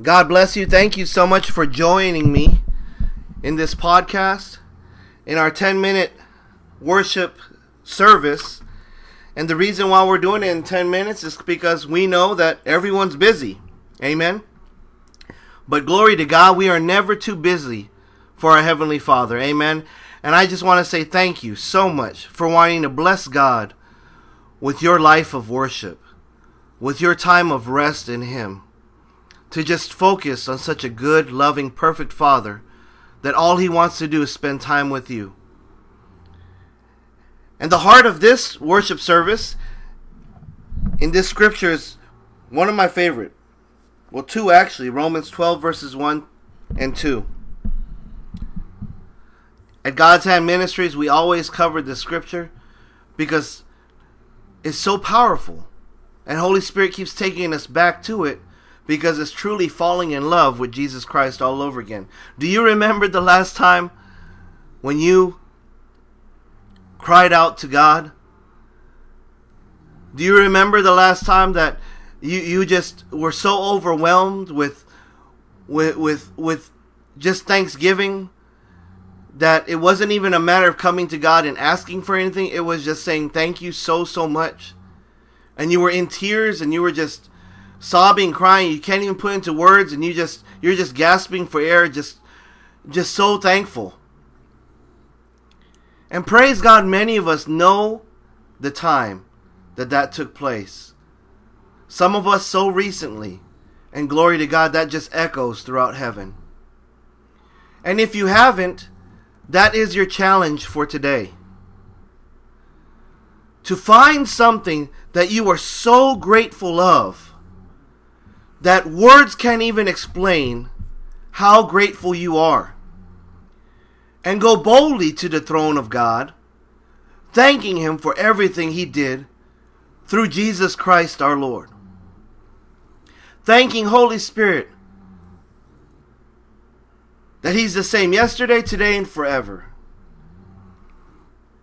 God 0.00 0.28
bless 0.28 0.54
you. 0.54 0.64
Thank 0.64 0.96
you 0.96 1.04
so 1.04 1.26
much 1.26 1.50
for 1.50 1.66
joining 1.66 2.30
me 2.30 2.60
in 3.42 3.56
this 3.56 3.74
podcast, 3.74 4.58
in 5.26 5.36
our 5.36 5.50
10 5.50 5.80
minute 5.80 6.12
worship 6.80 7.36
service. 7.82 8.60
And 9.34 9.50
the 9.50 9.56
reason 9.56 9.90
why 9.90 10.04
we're 10.04 10.18
doing 10.18 10.44
it 10.44 10.50
in 10.56 10.62
10 10.62 10.88
minutes 10.88 11.24
is 11.24 11.36
because 11.36 11.84
we 11.84 12.06
know 12.06 12.32
that 12.36 12.60
everyone's 12.64 13.16
busy. 13.16 13.60
Amen. 14.00 14.42
But 15.66 15.84
glory 15.84 16.14
to 16.14 16.24
God, 16.24 16.56
we 16.56 16.68
are 16.68 16.78
never 16.78 17.16
too 17.16 17.34
busy 17.34 17.90
for 18.36 18.52
our 18.52 18.62
Heavenly 18.62 19.00
Father. 19.00 19.36
Amen. 19.36 19.84
And 20.22 20.36
I 20.36 20.46
just 20.46 20.62
want 20.62 20.78
to 20.78 20.88
say 20.88 21.02
thank 21.02 21.42
you 21.42 21.56
so 21.56 21.88
much 21.88 22.26
for 22.26 22.46
wanting 22.46 22.82
to 22.82 22.88
bless 22.88 23.26
God 23.26 23.74
with 24.60 24.80
your 24.80 25.00
life 25.00 25.34
of 25.34 25.50
worship, 25.50 26.00
with 26.78 27.00
your 27.00 27.16
time 27.16 27.50
of 27.50 27.66
rest 27.66 28.08
in 28.08 28.22
Him 28.22 28.62
to 29.50 29.64
just 29.64 29.92
focus 29.92 30.48
on 30.48 30.58
such 30.58 30.84
a 30.84 30.88
good, 30.88 31.30
loving, 31.30 31.70
perfect 31.70 32.12
Father 32.12 32.62
that 33.22 33.34
all 33.34 33.56
He 33.56 33.68
wants 33.68 33.98
to 33.98 34.08
do 34.08 34.22
is 34.22 34.32
spend 34.32 34.60
time 34.60 34.90
with 34.90 35.10
you. 35.10 35.34
And 37.58 37.72
the 37.72 37.78
heart 37.78 38.06
of 38.06 38.20
this 38.20 38.60
worship 38.60 39.00
service 39.00 39.56
in 41.00 41.10
this 41.10 41.28
scripture 41.28 41.72
is 41.72 41.96
one 42.50 42.68
of 42.68 42.74
my 42.74 42.88
favorite. 42.88 43.32
Well, 44.10 44.22
two 44.22 44.50
actually 44.50 44.90
Romans 44.90 45.30
12, 45.30 45.60
verses 45.60 45.96
1 45.96 46.24
and 46.78 46.94
2. 46.94 47.26
At 49.84 49.96
God's 49.96 50.24
Hand 50.24 50.46
Ministries, 50.46 50.96
we 50.96 51.08
always 51.08 51.50
cover 51.50 51.82
this 51.82 51.98
scripture 51.98 52.50
because 53.16 53.64
it's 54.62 54.78
so 54.78 54.98
powerful. 54.98 55.68
And 56.26 56.38
Holy 56.38 56.60
Spirit 56.60 56.92
keeps 56.92 57.14
taking 57.14 57.52
us 57.54 57.66
back 57.66 58.02
to 58.04 58.24
it 58.24 58.40
because 58.88 59.18
it's 59.18 59.30
truly 59.30 59.68
falling 59.68 60.12
in 60.12 60.30
love 60.30 60.58
with 60.58 60.72
Jesus 60.72 61.04
Christ 61.04 61.42
all 61.42 61.60
over 61.60 61.78
again. 61.78 62.08
Do 62.38 62.48
you 62.48 62.64
remember 62.64 63.06
the 63.06 63.20
last 63.20 63.54
time 63.54 63.90
when 64.80 64.98
you 64.98 65.38
cried 66.96 67.30
out 67.30 67.58
to 67.58 67.66
God? 67.68 68.12
Do 70.14 70.24
you 70.24 70.34
remember 70.34 70.80
the 70.80 70.94
last 70.94 71.26
time 71.26 71.52
that 71.52 71.78
you, 72.22 72.38
you 72.38 72.64
just 72.64 73.04
were 73.12 73.30
so 73.30 73.62
overwhelmed 73.62 74.50
with 74.50 74.86
with 75.68 75.98
with 75.98 76.32
with 76.38 76.70
just 77.18 77.44
thanksgiving 77.44 78.30
that 79.34 79.68
it 79.68 79.76
wasn't 79.76 80.12
even 80.12 80.32
a 80.32 80.40
matter 80.40 80.66
of 80.66 80.78
coming 80.78 81.08
to 81.08 81.18
God 81.18 81.44
and 81.44 81.58
asking 81.58 82.02
for 82.02 82.16
anything, 82.16 82.46
it 82.46 82.64
was 82.64 82.86
just 82.86 83.04
saying 83.04 83.30
thank 83.30 83.60
you 83.60 83.70
so 83.70 84.04
so 84.04 84.26
much. 84.26 84.72
And 85.58 85.70
you 85.70 85.78
were 85.78 85.90
in 85.90 86.06
tears 86.06 86.62
and 86.62 86.72
you 86.72 86.80
were 86.80 86.90
just 86.90 87.28
sobbing, 87.78 88.32
crying. 88.32 88.72
You 88.72 88.80
can't 88.80 89.02
even 89.02 89.14
put 89.14 89.34
into 89.34 89.52
words, 89.52 89.92
and 89.92 90.04
you 90.04 90.12
just 90.12 90.44
you're 90.60 90.74
just 90.74 90.94
gasping 90.94 91.46
for 91.46 91.60
air, 91.60 91.88
just 91.88 92.18
just 92.88 93.14
so 93.14 93.38
thankful. 93.38 93.98
And 96.10 96.26
praise 96.26 96.60
God, 96.60 96.86
many 96.86 97.16
of 97.16 97.28
us 97.28 97.46
know 97.46 98.02
the 98.58 98.70
time 98.70 99.24
that 99.76 99.90
that 99.90 100.12
took 100.12 100.34
place. 100.34 100.94
Some 101.86 102.14
of 102.14 102.26
us 102.26 102.46
so 102.46 102.68
recently, 102.68 103.40
and 103.92 104.08
glory 104.08 104.38
to 104.38 104.46
God, 104.46 104.72
that 104.72 104.88
just 104.88 105.14
echoes 105.14 105.62
throughout 105.62 105.96
heaven. 105.96 106.34
And 107.84 108.00
if 108.00 108.14
you 108.14 108.26
haven't, 108.26 108.88
that 109.48 109.74
is 109.74 109.94
your 109.94 110.06
challenge 110.06 110.66
for 110.66 110.84
today. 110.84 111.30
To 113.64 113.76
find 113.76 114.28
something 114.28 114.88
that 115.12 115.30
you 115.30 115.48
are 115.48 115.56
so 115.56 116.16
grateful 116.16 116.80
of 116.80 117.34
that 118.60 118.86
words 118.86 119.34
can't 119.34 119.62
even 119.62 119.86
explain 119.88 120.70
how 121.32 121.64
grateful 121.64 122.14
you 122.14 122.36
are. 122.36 122.74
And 124.24 124.40
go 124.40 124.56
boldly 124.56 125.12
to 125.12 125.28
the 125.28 125.40
throne 125.40 125.78
of 125.78 125.90
God, 125.90 126.34
thanking 127.32 127.76
Him 127.76 127.98
for 127.98 128.18
everything 128.18 128.72
He 128.72 128.84
did 128.84 129.26
through 130.06 130.28
Jesus 130.28 130.74
Christ 130.74 131.22
our 131.22 131.36
Lord. 131.36 131.70
Thanking 133.44 133.86
Holy 133.86 134.18
Spirit 134.18 134.68
that 137.42 137.54
He's 137.54 137.74
the 137.74 137.84
same 137.84 138.12
yesterday, 138.12 138.60
today, 138.60 138.96
and 138.96 139.08
forever. 139.08 139.66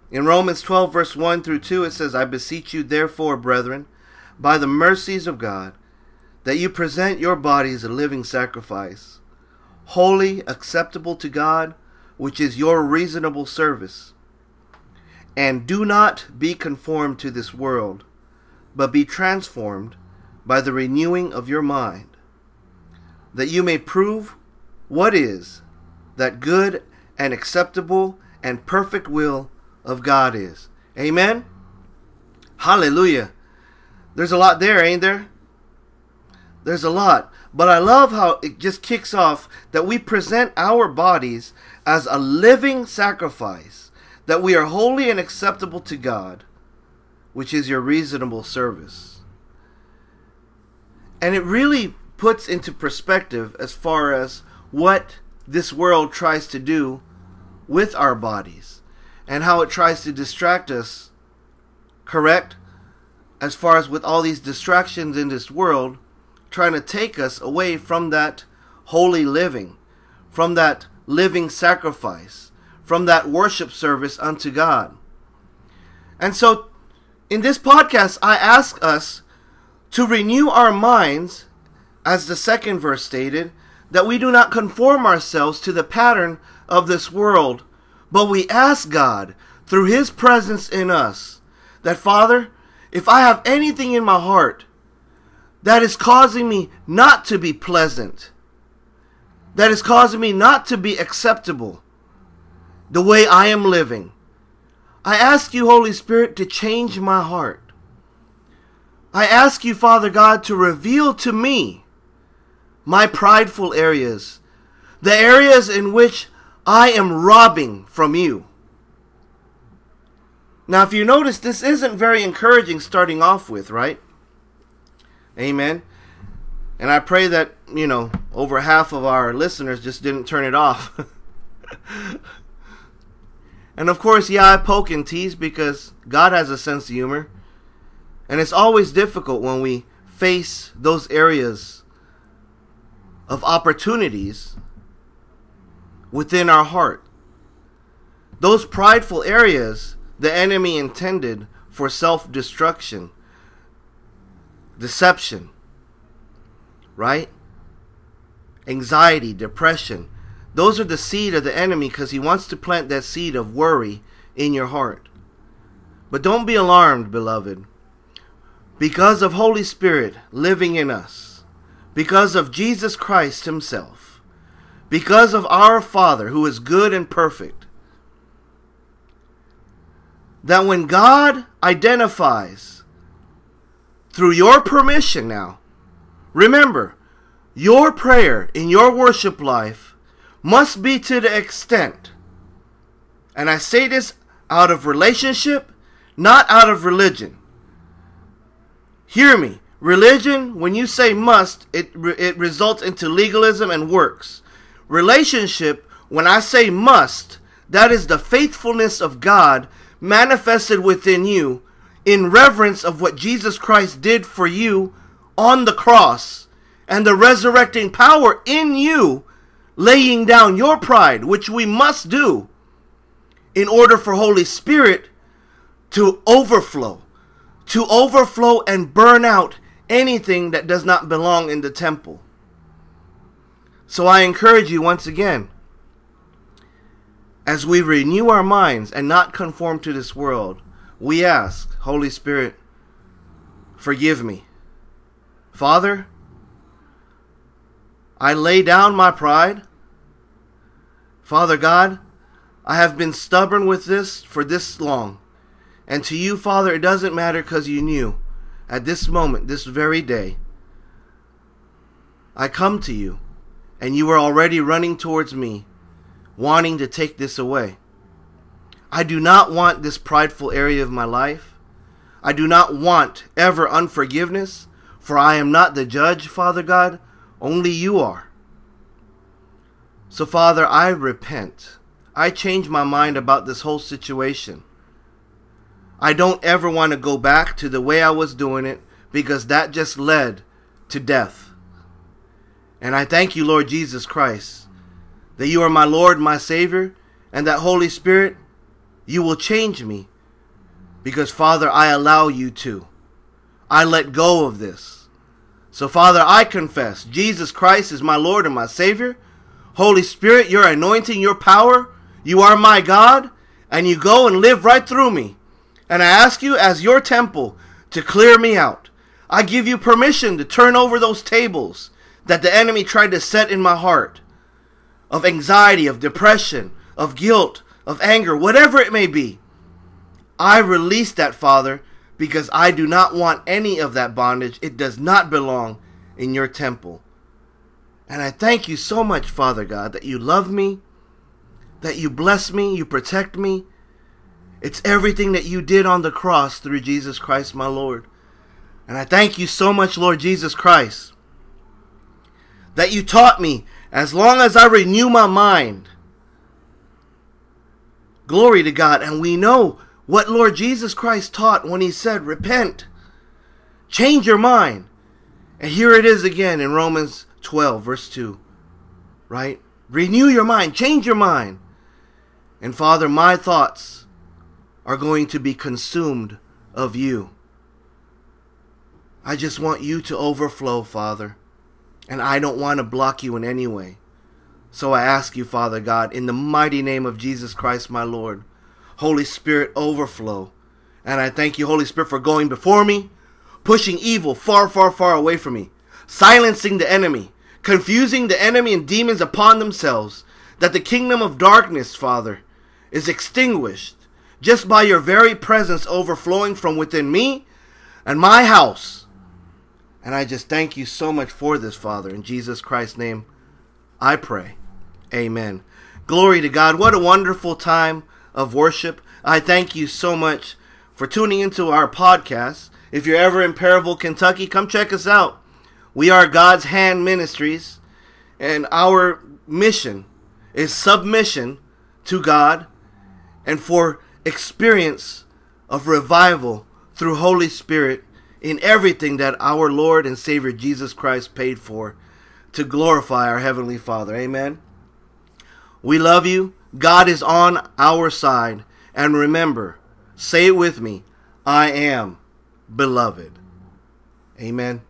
In 0.10 0.26
Romans 0.26 0.62
12, 0.62 0.94
verse 0.94 1.16
1 1.16 1.44
through 1.44 1.60
2, 1.60 1.84
it 1.84 1.92
says, 1.92 2.16
I 2.16 2.26
beseech 2.26 2.74
you, 2.74 2.84
therefore, 2.84 3.36
brethren, 3.36 3.86
by 4.40 4.58
the 4.58 4.68
mercies 4.68 5.28
of 5.28 5.38
God, 5.38 5.74
that 6.46 6.58
you 6.58 6.70
present 6.70 7.20
your 7.20 7.36
bodies 7.36 7.84
a 7.84 7.90
living 7.90 8.24
sacrifice, 8.24 9.20
holy, 9.86 10.42
acceptable 10.42 11.16
to 11.18 11.28
God, 11.28 11.74
which 12.18 12.40
is 12.40 12.58
your 12.58 12.84
reasonable 12.84 13.46
service. 13.46 14.14
And 15.36 15.68
do 15.68 15.84
not 15.84 16.28
be 16.38 16.54
conformed 16.54 17.20
to 17.20 17.32
this 17.32 17.54
world, 17.54 18.06
but 18.76 18.94
be 18.94 19.04
transformed 19.04 19.96
by 20.46 20.62
the 20.62 20.72
renewing 20.72 21.34
of 21.34 21.50
your 21.50 21.64
mind, 21.64 22.16
that 23.34 23.50
you 23.50 23.64
may 23.64 23.78
prove 23.78 24.36
what 24.88 25.14
is 25.16 25.64
that 26.16 26.40
good 26.40 26.84
and 27.18 27.34
acceptable 27.34 28.20
and 28.44 28.68
perfect 28.68 29.08
will 29.08 29.50
of 29.84 30.04
God 30.04 30.36
is. 30.36 30.70
Amen? 30.98 31.46
Hallelujah. 32.58 33.32
There's 34.16 34.32
a 34.32 34.38
lot 34.38 34.60
there, 34.60 34.84
ain't 34.84 35.02
there? 35.02 35.28
There's 36.66 36.84
a 36.84 36.90
lot. 36.90 37.32
But 37.54 37.70
I 37.70 37.78
love 37.78 38.12
how 38.12 38.40
it 38.44 38.58
just 38.60 38.82
kicks 38.82 39.14
off 39.14 39.48
that 39.72 39.86
we 39.86 39.98
present 39.98 40.52
our 40.58 40.90
bodies 40.90 41.54
as 41.86 42.08
a 42.10 42.18
living 42.18 42.86
sacrifice, 42.86 43.92
that 44.26 44.42
we 44.42 44.56
are 44.56 44.66
holy 44.66 45.10
and 45.10 45.20
acceptable 45.20 45.80
to 45.82 45.96
God, 45.96 46.44
which 47.34 47.54
is 47.54 47.70
your 47.70 47.80
reasonable 47.80 48.44
service. 48.44 49.22
And 51.22 51.36
it 51.36 51.44
really 51.44 51.94
puts 52.18 52.50
into 52.50 52.72
perspective 52.72 53.56
as 53.60 53.72
far 53.72 54.12
as 54.12 54.42
what 54.72 55.20
this 55.48 55.72
world 55.72 56.12
tries 56.12 56.48
to 56.48 56.60
do 56.60 57.02
with 57.68 57.96
our 57.96 58.16
bodies 58.16 58.82
and 59.28 59.44
how 59.44 59.62
it 59.62 59.70
tries 59.70 60.04
to 60.04 60.12
distract 60.12 60.72
us, 60.72 61.12
correct? 62.06 62.56
As 63.40 63.54
far 63.54 63.78
as 63.78 63.88
with 63.88 64.04
all 64.04 64.24
these 64.24 64.40
distractions 64.40 65.16
in 65.16 65.28
this 65.28 65.52
world, 65.52 66.00
trying 66.56 66.72
to 66.72 66.80
take 66.80 67.20
us 67.20 67.42
away 67.42 67.76
from 67.76 68.12
that 68.12 68.46
holy 68.86 69.26
living, 69.26 69.76
from 70.30 70.54
that 70.54 70.86
living 71.06 71.50
sacrifice, 71.50 72.50
from 72.82 73.04
that 73.06 73.28
worship 73.28 73.70
service 73.70 74.18
unto 74.20 74.50
God. 74.50 74.96
And 76.18 76.34
so, 76.34 76.70
in 77.30 77.42
this 77.42 77.58
podcast, 77.58 78.18
I 78.22 78.38
ask 78.38 78.82
us 78.82 79.22
to 79.92 80.08
renew 80.08 80.48
our 80.48 80.72
minds, 80.72 81.44
as 82.06 82.28
the 82.28 82.38
second 82.38 82.80
verse 82.80 83.04
stated, 83.04 83.52
that 83.92 84.08
we 84.08 84.18
do 84.18 84.32
not 84.32 84.50
conform 84.50 85.06
ourselves 85.06 85.60
to 85.60 85.74
the 85.74 85.84
pattern 85.84 86.40
of 86.70 86.88
this 86.88 87.12
world, 87.12 87.66
but 88.10 88.30
we 88.30 88.48
ask 88.48 88.90
God, 88.90 89.36
through 89.66 89.88
His 89.88 90.10
presence 90.10 90.70
in 90.70 90.90
us, 90.90 91.42
that 91.82 91.98
Father, 91.98 92.48
if 92.94 93.10
I 93.10 93.20
have 93.20 93.42
anything 93.44 93.92
in 93.92 94.06
my 94.06 94.22
heart 94.22 94.64
that 95.66 95.82
is 95.82 95.98
causing 95.98 96.48
me 96.48 96.70
not 96.86 97.26
to 97.26 97.40
be 97.40 97.52
pleasant, 97.52 98.32
that 99.56 99.72
is 99.72 99.82
causing 99.82 100.20
me 100.20 100.32
not 100.32 100.68
to 100.68 100.78
be 100.78 100.96
acceptable 100.96 101.82
the 102.92 103.02
way 103.02 103.26
I 103.26 103.48
am 103.48 103.66
living. 103.66 104.12
I 105.04 105.16
ask 105.16 105.56
you, 105.56 105.66
Holy 105.66 105.92
Spirit, 105.92 106.36
to 106.36 106.46
change 106.46 107.00
my 107.00 107.24
heart. 107.24 107.72
I 109.12 109.26
ask 109.26 109.66
you, 109.66 109.74
Father 109.74 110.12
God, 110.12 110.44
to 110.44 110.56
reveal 110.56 111.16
to 111.16 111.34
me 111.34 111.84
my 112.84 113.08
prideful 113.08 113.74
areas, 113.74 114.42
the 115.02 115.16
areas 115.16 115.68
in 115.68 115.94
which 115.94 116.28
I 116.68 116.92
am 116.92 117.12
robbing 117.12 117.86
from 117.86 118.14
you. 118.14 118.46
Now, 120.68 120.84
if 120.84 120.94
you 120.94 121.04
notice, 121.04 121.40
this 121.40 121.64
isn't 121.64 121.98
very 121.98 122.22
encouraging 122.22 122.80
starting 122.82 123.24
off 123.24 123.50
with, 123.50 123.72
right? 123.72 124.00
Amen. 125.38 125.82
And 126.80 126.92
I 126.92 127.00
pray 127.00 127.28
that, 127.28 127.56
you 127.74 127.88
know, 127.88 128.12
over 128.34 128.62
half 128.62 128.92
of 128.92 129.06
our 129.06 129.34
listeners 129.34 129.84
just 129.84 130.04
didn't 130.04 130.26
turn 130.26 130.44
it 130.44 130.56
off. 130.56 131.00
and 133.78 133.90
of 133.90 134.00
course, 134.00 134.30
yeah, 134.30 134.54
I 134.54 134.58
poke 134.58 134.90
and 134.90 135.06
tease 135.06 135.36
because 135.36 135.94
God 136.08 136.32
has 136.32 136.50
a 136.50 136.58
sense 136.58 136.90
of 136.90 136.96
humor. 136.96 137.30
And 138.28 138.42
it's 138.42 138.54
always 138.54 138.92
difficult 138.92 139.42
when 139.42 139.62
we 139.62 139.86
face 140.06 140.72
those 140.76 141.10
areas 141.10 141.84
of 143.28 143.44
opportunities 143.44 144.58
within 146.12 146.50
our 146.50 146.64
heart. 146.64 147.04
Those 148.40 148.66
prideful 148.66 149.24
areas 149.24 149.96
the 150.20 150.34
enemy 150.34 150.78
intended 150.78 151.48
for 151.70 151.90
self 151.90 152.32
destruction 152.32 153.12
deception. 154.78 155.50
Right? 156.96 157.30
anxiety, 158.68 159.34
depression. 159.34 160.10
Those 160.54 160.80
are 160.80 160.86
the 160.86 160.98
seed 160.98 161.34
of 161.34 161.44
the 161.44 161.56
enemy 161.56 161.90
because 161.90 162.12
he 162.12 162.20
wants 162.20 162.48
to 162.48 162.58
plant 162.58 162.90
that 162.90 163.04
seed 163.04 163.36
of 163.36 163.56
worry 163.56 164.02
in 164.36 164.54
your 164.54 164.68
heart. 164.68 165.10
But 166.10 166.22
don't 166.22 166.46
be 166.46 166.56
alarmed, 166.56 167.12
beloved. 167.12 167.66
Because 168.78 169.22
of 169.22 169.34
Holy 169.34 169.64
Spirit 169.64 170.16
living 170.32 170.76
in 170.76 170.92
us, 170.92 171.44
because 171.94 172.36
of 172.36 172.52
Jesus 172.52 172.96
Christ 172.96 173.46
himself, 173.46 174.22
because 174.90 175.34
of 175.34 175.46
our 175.48 175.82
Father 175.82 176.30
who 176.30 176.46
is 176.46 176.60
good 176.60 176.94
and 176.94 177.10
perfect, 177.10 177.66
that 180.44 180.66
when 180.66 180.86
God 180.86 181.46
identifies 181.64 182.84
through 184.16 184.32
your 184.32 184.62
permission 184.62 185.28
now, 185.28 185.60
remember, 186.34 186.96
your 187.54 187.92
prayer 187.92 188.50
in 188.54 188.70
your 188.70 188.96
worship 188.96 189.42
life 189.42 189.94
must 190.42 190.82
be 190.82 190.98
to 191.00 191.20
the 191.20 191.38
extent, 191.38 192.12
and 193.36 193.50
I 193.50 193.58
say 193.58 193.90
this 193.90 194.14
out 194.50 194.72
of 194.72 194.86
relationship, 194.86 195.70
not 196.16 196.46
out 196.50 196.70
of 196.70 196.86
religion. 196.86 197.38
Hear 199.06 199.38
me. 199.38 199.60
Religion, 199.82 200.62
when 200.62 200.76
you 200.76 200.88
say 200.88 201.14
must, 201.14 201.68
it, 201.74 201.92
it 202.18 202.38
results 202.38 202.82
into 202.82 203.10
legalism 203.10 203.70
and 203.70 203.92
works. 203.92 204.42
Relationship, 204.88 205.90
when 206.08 206.26
I 206.26 206.40
say 206.40 206.70
must, 206.70 207.40
that 207.70 207.92
is 207.92 208.08
the 208.08 208.18
faithfulness 208.18 209.02
of 209.02 209.20
God 209.20 209.68
manifested 210.00 210.80
within 210.80 211.26
you 211.26 211.64
in 212.06 212.30
reverence 212.30 212.84
of 212.84 213.02
what 213.02 213.16
Jesus 213.16 213.58
Christ 213.58 214.00
did 214.00 214.26
for 214.26 214.48
you 214.48 214.94
on 215.38 215.66
the 215.66 215.74
cross 215.74 216.48
and 216.88 217.06
the 217.06 217.16
resurrecting 217.16 217.92
power 217.92 218.42
in 218.46 218.76
you 218.76 219.24
laying 219.76 220.26
down 220.26 220.56
your 220.56 220.78
pride, 220.78 221.26
which 221.26 221.50
we 221.50 221.66
must 221.66 222.08
do 222.10 222.48
in 223.54 223.68
order 223.68 223.98
for 223.98 224.14
Holy 224.14 224.46
Spirit 224.46 225.10
to 225.90 226.22
overflow, 226.28 227.02
to 227.66 227.86
overflow 227.90 228.62
and 228.68 228.94
burn 228.94 229.26
out 229.26 229.60
anything 229.90 230.52
that 230.52 230.68
does 230.68 230.86
not 230.86 231.10
belong 231.10 231.50
in 231.50 231.62
the 231.62 231.70
temple. 231.70 232.22
So 233.88 234.08
I 234.08 234.22
encourage 234.22 234.72
you 234.72 234.82
once 234.82 235.08
again, 235.08 235.50
as 237.48 237.66
we 237.66 237.82
renew 237.82 238.30
our 238.30 238.44
minds 238.44 238.92
and 238.92 239.08
not 239.08 239.34
conform 239.34 239.80
to 239.80 239.94
this 239.94 240.16
world, 240.16 240.62
we 241.00 241.26
ask, 241.26 241.74
Holy 241.80 242.10
Spirit, 242.10 242.56
forgive 243.76 244.24
me. 244.24 244.46
Father, 245.52 246.08
I 248.20 248.34
lay 248.34 248.62
down 248.62 248.96
my 248.96 249.12
pride. 249.12 249.64
Father 251.22 251.58
God, 251.58 252.00
I 252.66 252.78
have 252.78 252.98
been 252.98 253.14
stubborn 253.14 253.66
with 253.66 253.86
this 253.86 254.24
for 254.24 254.44
this 254.44 254.80
long. 254.80 255.20
And 255.88 256.04
to 256.06 256.18
you, 256.18 256.38
Father, 256.38 256.74
it 256.74 256.80
doesn't 256.80 257.14
matter 257.14 257.44
because 257.44 257.68
you 257.68 257.82
knew 257.82 258.20
at 258.68 258.86
this 258.86 259.08
moment, 259.08 259.48
this 259.48 259.66
very 259.66 260.02
day, 260.02 260.38
I 262.36 262.48
come 262.48 262.80
to 262.82 262.94
you, 262.94 263.20
and 263.80 263.96
you 263.96 264.10
are 264.10 264.18
already 264.18 264.60
running 264.60 264.98
towards 264.98 265.34
me, 265.34 265.66
wanting 266.36 266.78
to 266.80 266.88
take 266.88 267.18
this 267.18 267.38
away. 267.38 267.78
I 268.92 269.04
do 269.04 269.20
not 269.20 269.52
want 269.52 269.84
this 269.84 269.98
prideful 269.98 270.52
area 270.52 270.82
of 270.82 270.92
my 270.92 271.04
life. 271.04 271.56
I 272.24 272.34
do 272.34 272.48
not 272.48 272.76
want 272.76 273.26
ever 273.38 273.70
unforgiveness, 273.70 274.68
for 275.00 275.18
I 275.18 275.36
am 275.36 275.52
not 275.52 275.76
the 275.76 275.86
judge, 275.86 276.28
Father 276.28 276.64
God, 276.64 277.00
only 277.40 277.70
you 277.70 278.00
are. 278.00 278.30
So, 280.10 280.26
Father, 280.26 280.66
I 280.66 280.90
repent. 280.90 281.78
I 282.16 282.30
change 282.30 282.70
my 282.70 282.84
mind 282.84 283.18
about 283.18 283.46
this 283.46 283.62
whole 283.62 283.80
situation. 283.80 284.64
I 286.00 286.14
don't 286.14 286.44
ever 286.44 286.70
want 286.70 286.92
to 286.92 286.98
go 286.98 287.18
back 287.18 287.58
to 287.58 287.70
the 287.70 287.82
way 287.82 288.02
I 288.02 288.12
was 288.12 288.34
doing 288.34 288.66
it 288.66 288.82
because 289.12 289.48
that 289.48 289.72
just 289.72 289.98
led 289.98 290.42
to 290.90 291.00
death. 291.00 291.52
And 292.82 292.96
I 292.96 293.06
thank 293.06 293.36
you, 293.36 293.46
Lord 293.46 293.68
Jesus 293.68 294.06
Christ, 294.06 294.68
that 295.38 295.48
you 295.48 295.62
are 295.62 295.70
my 295.70 295.86
Lord, 295.86 296.20
my 296.20 296.38
Savior, 296.38 296.96
and 297.32 297.46
that 297.48 297.60
Holy 297.60 297.90
Spirit, 297.90 298.38
you 299.06 299.22
will 299.24 299.36
change 299.36 299.84
me 299.84 300.08
because, 301.04 301.32
Father, 301.32 301.70
I 301.70 301.88
allow 301.88 302.28
you 302.28 302.50
to. 302.52 302.88
I 303.70 303.84
let 303.84 304.12
go 304.12 304.46
of 304.46 304.60
this. 304.60 305.08
So, 305.72 305.88
Father, 305.88 306.24
I 306.26 306.44
confess 306.46 307.04
Jesus 307.04 307.52
Christ 307.52 307.92
is 307.92 308.02
my 308.02 308.16
Lord 308.16 308.46
and 308.46 308.56
my 308.56 308.66
Savior. 308.66 309.18
Holy 309.76 310.04
Spirit, 310.04 310.50
your 310.50 310.66
anointing, 310.66 311.20
your 311.20 311.36
power, 311.36 311.90
you 312.24 312.40
are 312.40 312.56
my 312.56 312.80
God, 312.80 313.30
and 313.70 313.86
you 313.86 314.00
go 314.00 314.26
and 314.26 314.38
live 314.38 314.64
right 314.64 314.88
through 314.88 315.12
me. 315.12 315.36
And 315.90 316.02
I 316.02 316.06
ask 316.06 316.42
you, 316.42 316.58
as 316.58 316.84
your 316.84 317.02
temple, 317.02 317.58
to 317.92 318.02
clear 318.02 318.40
me 318.40 318.56
out. 318.56 318.90
I 319.30 319.44
give 319.44 319.68
you 319.68 319.78
permission 319.78 320.38
to 320.38 320.46
turn 320.46 320.76
over 320.76 320.98
those 320.98 321.22
tables 321.22 321.90
that 322.26 322.42
the 322.42 322.56
enemy 322.56 322.84
tried 322.84 323.12
to 323.12 323.20
set 323.20 323.52
in 323.52 323.62
my 323.62 323.76
heart 323.76 324.22
of 325.12 325.26
anxiety, 325.26 325.88
of 325.88 326.00
depression, 326.00 326.72
of 326.98 327.16
guilt, 327.16 327.62
of 327.86 328.02
anger, 328.02 328.36
whatever 328.36 328.80
it 328.80 328.94
may 328.94 329.08
be. 329.08 329.40
I 330.38 330.60
release 330.60 331.12
that, 331.14 331.36
Father, 331.36 331.82
because 332.18 332.50
I 332.52 332.72
do 332.72 332.88
not 332.88 333.16
want 333.16 333.44
any 333.48 333.80
of 333.80 333.94
that 333.94 334.16
bondage. 334.16 334.60
It 334.62 334.78
does 334.78 334.98
not 334.98 335.30
belong 335.30 335.80
in 336.18 336.34
your 336.34 336.48
temple. 336.48 337.02
And 338.08 338.22
I 338.22 338.32
thank 338.32 338.68
you 338.68 338.78
so 338.78 339.04
much, 339.04 339.30
Father 339.30 339.66
God, 339.66 339.94
that 339.94 340.04
you 340.04 340.20
love 340.20 340.52
me, 340.52 340.80
that 341.82 341.98
you 341.98 342.10
bless 342.10 342.52
me, 342.52 342.76
you 342.76 342.86
protect 342.86 343.38
me, 343.38 343.66
it's 344.62 344.82
everything 344.86 345.32
that 345.34 345.46
you 345.46 345.62
did 345.62 345.86
on 345.86 346.02
the 346.02 346.12
cross 346.12 346.60
through 346.60 346.82
Jesus 346.82 347.20
Christ, 347.20 347.54
my 347.54 347.68
Lord. 347.68 348.06
And 348.88 348.98
I 348.98 349.06
thank 349.06 349.38
you 349.38 349.48
so 349.48 349.74
much, 349.74 349.98
Lord 349.98 350.20
Jesus 350.20 350.56
Christ, 350.56 351.14
that 352.76 352.92
you 352.92 353.04
taught 353.04 353.42
me 353.42 353.66
as 353.92 354.14
long 354.14 354.40
as 354.40 354.56
I 354.56 354.66
renew 354.66 355.10
my 355.10 355.28
mind. 355.28 355.90
Glory 358.28 358.64
to 358.64 358.72
God. 358.72 359.02
And 359.02 359.22
we 359.22 359.38
know 359.38 359.80
what 360.06 360.30
Lord 360.30 360.56
Jesus 360.56 360.94
Christ 360.94 361.34
taught 361.34 361.68
when 361.68 361.82
he 361.82 361.92
said, 361.92 362.24
Repent, 362.24 362.88
change 363.90 364.26
your 364.28 364.38
mind. 364.38 364.88
And 365.60 365.72
here 365.72 365.94
it 365.94 366.06
is 366.06 366.24
again 366.24 366.60
in 366.60 366.74
Romans 366.74 367.26
12, 367.42 367.84
verse 367.84 368.10
2. 368.10 368.40
Right? 369.30 369.62
Renew 369.90 370.26
your 370.28 370.44
mind, 370.44 370.76
change 370.76 371.06
your 371.06 371.16
mind. 371.16 371.60
And 372.62 372.76
Father, 372.76 373.08
my 373.08 373.38
thoughts 373.38 374.06
are 374.86 374.98
going 374.98 375.28
to 375.28 375.40
be 375.40 375.54
consumed 375.54 376.38
of 376.74 376.96
you. 376.96 377.32
I 379.24 379.36
just 379.36 379.60
want 379.60 379.82
you 379.82 380.02
to 380.02 380.18
overflow, 380.18 380.84
Father, 380.84 381.38
and 382.08 382.22
I 382.22 382.38
don't 382.38 382.60
want 382.60 382.78
to 382.78 382.84
block 382.84 383.24
you 383.24 383.36
in 383.36 383.44
any 383.44 383.66
way. 383.66 383.98
So 384.76 384.92
I 384.92 385.04
ask 385.04 385.38
you, 385.38 385.46
Father 385.46 385.80
God, 385.80 386.12
in 386.12 386.26
the 386.26 386.34
mighty 386.34 386.82
name 386.82 387.06
of 387.06 387.18
Jesus 387.18 387.54
Christ, 387.54 387.90
my 387.90 388.04
Lord, 388.04 388.44
Holy 388.98 389.24
Spirit, 389.24 389.72
overflow. 389.74 390.52
And 391.06 391.22
I 391.22 391.30
thank 391.30 391.58
you, 391.58 391.66
Holy 391.66 391.86
Spirit, 391.86 392.10
for 392.10 392.20
going 392.20 392.50
before 392.50 392.84
me, 392.84 393.10
pushing 393.64 393.98
evil 393.98 394.36
far, 394.36 394.68
far, 394.68 394.92
far 394.92 395.14
away 395.14 395.38
from 395.38 395.54
me, 395.54 395.70
silencing 396.08 396.78
the 396.78 396.92
enemy, 396.92 397.32
confusing 397.62 398.28
the 398.28 398.44
enemy 398.44 398.74
and 398.74 398.86
demons 398.86 399.22
upon 399.22 399.60
themselves, 399.60 400.26
that 400.60 400.74
the 400.74 400.82
kingdom 400.82 401.22
of 401.22 401.38
darkness, 401.38 401.96
Father, 401.96 402.42
is 402.92 403.08
extinguished 403.08 403.96
just 404.42 404.68
by 404.68 404.82
your 404.82 405.00
very 405.00 405.34
presence 405.34 405.88
overflowing 405.88 406.54
from 406.54 406.76
within 406.76 407.14
me 407.14 407.46
and 408.06 408.20
my 408.20 408.44
house. 408.44 409.06
And 410.04 410.14
I 410.14 410.26
just 410.26 410.50
thank 410.50 410.76
you 410.76 410.86
so 410.86 411.14
much 411.14 411.32
for 411.32 411.58
this, 411.58 411.78
Father. 411.78 412.10
In 412.10 412.24
Jesus 412.24 412.60
Christ's 412.60 412.98
name, 412.98 413.26
I 414.02 414.18
pray. 414.18 414.56
Amen. 415.16 415.64
Glory 416.08 416.42
to 416.42 416.50
God. 416.50 416.78
What 416.78 416.94
a 416.94 417.00
wonderful 417.00 417.56
time 417.56 418.04
of 418.34 418.54
worship. 418.54 419.02
I 419.24 419.40
thank 419.40 419.76
you 419.76 419.88
so 419.88 420.16
much 420.16 420.56
for 420.94 421.08
tuning 421.08 421.40
into 421.40 421.70
our 421.70 421.88
podcast. 421.88 422.70
If 422.92 423.08
you're 423.08 423.18
ever 423.18 423.42
in 423.42 423.54
Perryville, 423.54 423.96
Kentucky, 423.96 424.46
come 424.46 424.68
check 424.68 424.92
us 424.92 425.08
out. 425.08 425.42
We 425.94 426.10
are 426.10 426.28
God's 426.28 426.66
Hand 426.66 427.06
Ministries, 427.06 427.80
and 428.40 428.68
our 428.72 429.22
mission 429.48 430.06
is 430.54 430.74
submission 430.74 431.60
to 432.04 432.22
God 432.22 432.68
and 433.46 433.60
for 433.60 434.02
experience 434.26 435.24
of 435.70 435.88
revival 435.88 436.66
through 436.94 437.16
Holy 437.16 437.48
Spirit 437.48 438.04
in 438.42 438.60
everything 438.62 439.18
that 439.18 439.36
our 439.40 439.72
Lord 439.72 440.06
and 440.06 440.18
Savior 440.18 440.52
Jesus 440.52 440.94
Christ 440.94 441.36
paid 441.36 441.60
for 441.60 441.96
to 442.52 442.64
glorify 442.64 443.30
our 443.30 443.40
Heavenly 443.40 443.78
Father. 443.78 444.16
Amen. 444.16 444.60
We 445.86 446.00
love 446.00 446.26
you. 446.26 446.56
God 446.76 447.08
is 447.08 447.22
on 447.22 447.70
our 447.78 448.10
side. 448.10 448.64
And 448.96 449.16
remember, 449.16 449.78
say 450.16 450.48
it 450.48 450.56
with 450.56 450.82
me 450.82 451.04
I 451.46 451.72
am 451.72 452.18
beloved. 452.76 453.38
Amen. 454.42 454.82